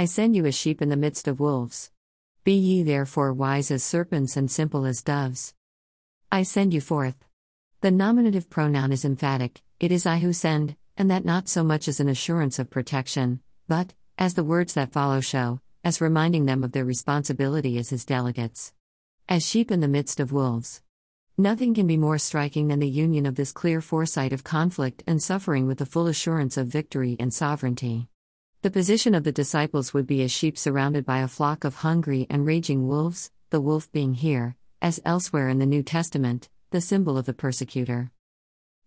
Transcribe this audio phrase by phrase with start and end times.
[0.00, 1.90] I send you as sheep in the midst of wolves.
[2.42, 5.52] Be ye therefore wise as serpents and simple as doves.
[6.32, 7.16] I send you forth.
[7.82, 11.86] The nominative pronoun is emphatic, it is I who send, and that not so much
[11.86, 16.64] as an assurance of protection, but, as the words that follow show, as reminding them
[16.64, 18.72] of their responsibility as his delegates.
[19.28, 20.80] As sheep in the midst of wolves.
[21.36, 25.22] Nothing can be more striking than the union of this clear foresight of conflict and
[25.22, 28.08] suffering with the full assurance of victory and sovereignty.
[28.62, 32.26] The position of the disciples would be as sheep surrounded by a flock of hungry
[32.28, 37.16] and raging wolves, the wolf being here, as elsewhere in the New Testament, the symbol
[37.16, 38.10] of the persecutor.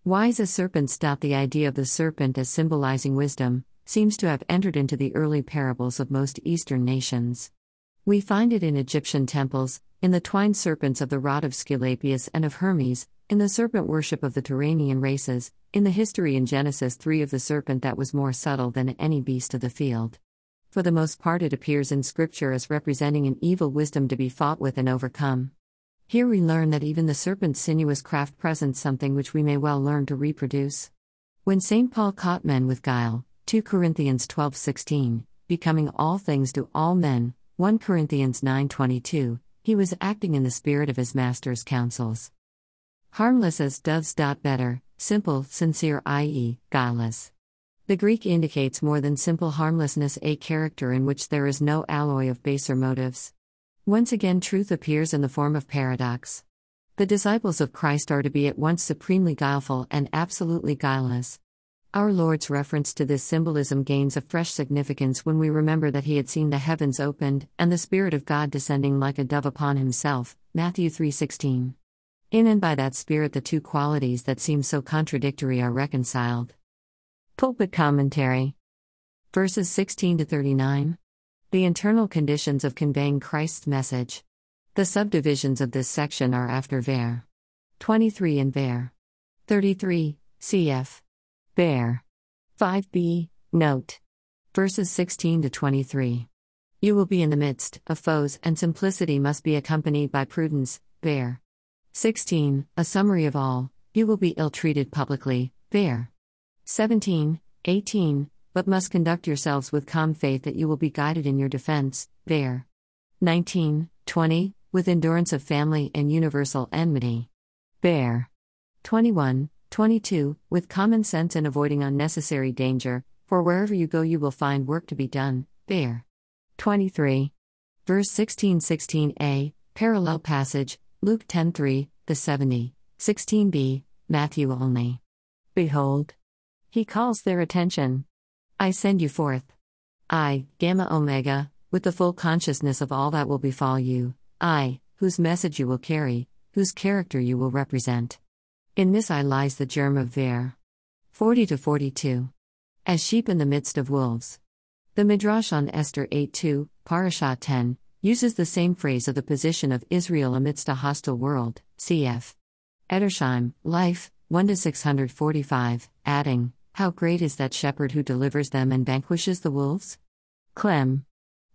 [0.03, 0.95] Why Wise as serpents.
[0.99, 5.41] The idea of the serpent as symbolizing wisdom seems to have entered into the early
[5.41, 7.49] parables of most Eastern nations.
[8.05, 12.29] We find it in Egyptian temples, in the twined serpents of the rod of Aesculapius
[12.31, 16.45] and of Hermes, in the serpent worship of the Turanian races, in the history in
[16.45, 20.19] Genesis 3 of the serpent that was more subtle than any beast of the field.
[20.69, 24.29] For the most part, it appears in Scripture as representing an evil wisdom to be
[24.29, 25.49] fought with and overcome.
[26.05, 29.81] Here we learn that even the serpent's sinuous craft presents something which we may well
[29.81, 30.91] learn to reproduce.
[31.43, 31.91] When St.
[31.91, 37.79] Paul caught men with guile, 2 Corinthians 12:16, becoming all things to all men, 1
[37.79, 42.31] Corinthians 9:22, he was acting in the spirit of his master's counsels.
[43.17, 44.15] Harmless as doves.
[44.15, 47.31] Dot Better, simple, sincere, i.e., guileless.
[47.85, 52.27] The Greek indicates more than simple harmlessness, a character in which there is no alloy
[52.27, 53.31] of baser motives.
[53.85, 56.43] Once again, truth appears in the form of paradox.
[56.95, 61.39] The disciples of Christ are to be at once supremely guileful and absolutely guileless.
[61.93, 66.17] Our Lord's reference to this symbolism gains a fresh significance when we remember that he
[66.17, 69.77] had seen the heavens opened and the spirit of God descending like a dove upon
[69.77, 70.35] himself.
[70.55, 71.75] Matthew 3:16.
[72.33, 76.55] In and by that spirit the two qualities that seem so contradictory are reconciled.
[77.37, 78.55] Pulpit commentary.
[79.31, 80.97] Verses 16 to 39.
[81.51, 84.23] The internal conditions of conveying Christ's message.
[84.73, 87.23] The subdivisions of this section are after ver.
[87.79, 88.91] 23 and ver.
[89.45, 91.01] 33, cf.
[91.53, 92.03] Bear.
[92.59, 93.99] 5b, note.
[94.55, 96.27] Verses 16 to 23.
[96.81, 100.81] You will be in the midst of foes, and simplicity must be accompanied by prudence.
[101.01, 101.42] Bear.
[101.95, 102.65] 16.
[102.75, 103.69] A summary of all.
[103.93, 105.53] You will be ill treated publicly.
[105.69, 106.09] there.
[106.65, 108.29] 17, 18.
[108.51, 112.09] But must conduct yourselves with calm faith that you will be guided in your defense.
[112.25, 112.65] there.
[113.21, 114.55] 19, 20.
[114.71, 117.29] With endurance of family and universal enmity.
[117.81, 118.27] Bear.
[118.83, 120.35] 21, 22.
[120.49, 124.87] With common sense and avoiding unnecessary danger, for wherever you go you will find work
[124.87, 125.45] to be done.
[125.67, 126.05] Bear.
[126.57, 127.31] 23.
[127.85, 135.01] Verse 16 16a, parallel passage, Luke 10:3, the 70, 16b, Matthew only.
[135.53, 136.13] Behold,
[136.69, 138.05] he calls their attention.
[138.57, 139.43] I send you forth.
[140.09, 145.19] I, Gamma Omega, with the full consciousness of all that will befall you, I, whose
[145.19, 148.17] message you will carry, whose character you will represent.
[148.77, 150.55] In this I lies the germ of Ver.
[151.11, 152.29] 40 to 42.
[152.85, 154.39] As sheep in the midst of wolves.
[154.95, 159.71] The Midrash on Esther 8 2, Parashat 10, uses the same phrase of the position
[159.71, 162.35] of Israel amidst a hostile world, cf.
[162.89, 168.85] Edersheim, Life, 1 to 645, adding, How great is that shepherd who delivers them and
[168.85, 169.97] vanquishes the wolves?
[170.53, 171.05] Clem.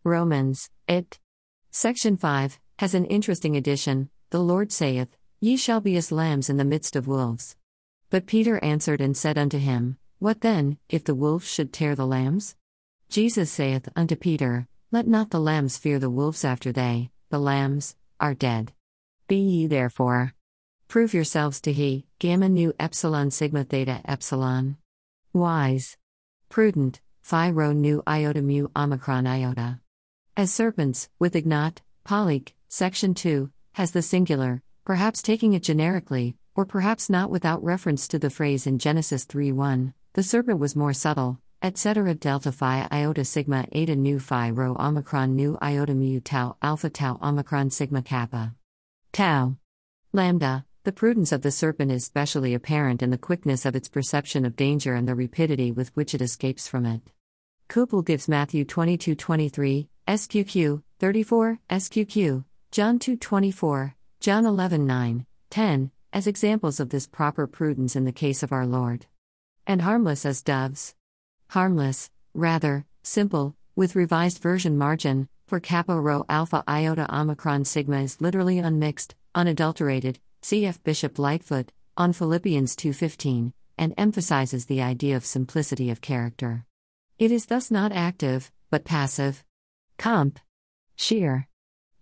[0.04, 1.18] Romans, it.
[1.70, 6.56] Section 5, has an interesting addition The Lord saith, Ye shall be as lambs in
[6.56, 7.56] the midst of wolves.
[8.08, 12.06] But Peter answered and said unto him, What then, if the wolves should tear the
[12.06, 12.56] lambs?
[13.10, 17.94] Jesus saith unto Peter, Let not the lambs fear the wolves after they, the lambs,
[18.18, 18.72] are dead.
[19.26, 20.32] Be ye therefore.
[20.88, 24.78] Prove yourselves to he, gamma nu epsilon sigma theta epsilon.
[25.34, 25.98] Wise.
[26.48, 29.78] Prudent, phi rho nu iota mu omicron iota.
[30.38, 36.64] As serpents, with ignat, polyg, section 2, has the singular, perhaps taking it generically, or
[36.64, 40.94] perhaps not without reference to the phrase in Genesis 3 1, the serpent was more
[40.94, 42.14] subtle, etc.
[42.14, 47.18] Delta phi iota sigma eta nu phi rho omicron nu iota mu tau alpha tau
[47.20, 48.54] omicron sigma kappa.
[49.12, 49.56] Tau.
[50.12, 50.64] Lambda.
[50.84, 54.56] The prudence of the serpent is specially apparent in the quickness of its perception of
[54.56, 57.02] danger and the rapidity with which it escapes from it.
[57.68, 65.90] Kupel gives Matthew 22 23, SQQ, 34, SQQ, John 2 24, John 11 9, 10,
[66.12, 69.06] as examples of this proper prudence in the case of our Lord.
[69.66, 70.94] And harmless as doves.
[71.50, 78.20] Harmless, rather, simple, with revised version margin, for kappa rho alpha iota omicron sigma is
[78.20, 80.82] literally unmixed, unadulterated, cf.
[80.82, 86.66] Bishop Lightfoot, on Philippians 2.15, and emphasizes the idea of simplicity of character.
[87.18, 89.42] It is thus not active, but passive,
[89.98, 90.38] Comp.
[90.94, 91.46] Shir.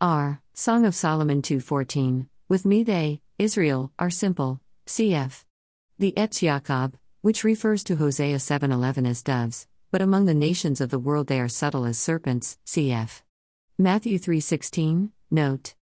[0.00, 0.42] R.
[0.52, 2.28] Song of Solomon 2:14.
[2.48, 4.60] With me they, Israel, are simple.
[4.86, 5.44] Cf.
[5.98, 6.92] The Etz Yaakov,
[7.26, 11.40] which refers to Hosea 7:11 as doves, but among the nations of the world they
[11.40, 12.56] are subtle as serpents.
[12.64, 13.22] Cf.
[13.76, 15.10] Matthew 3:16.
[15.28, 15.74] Note.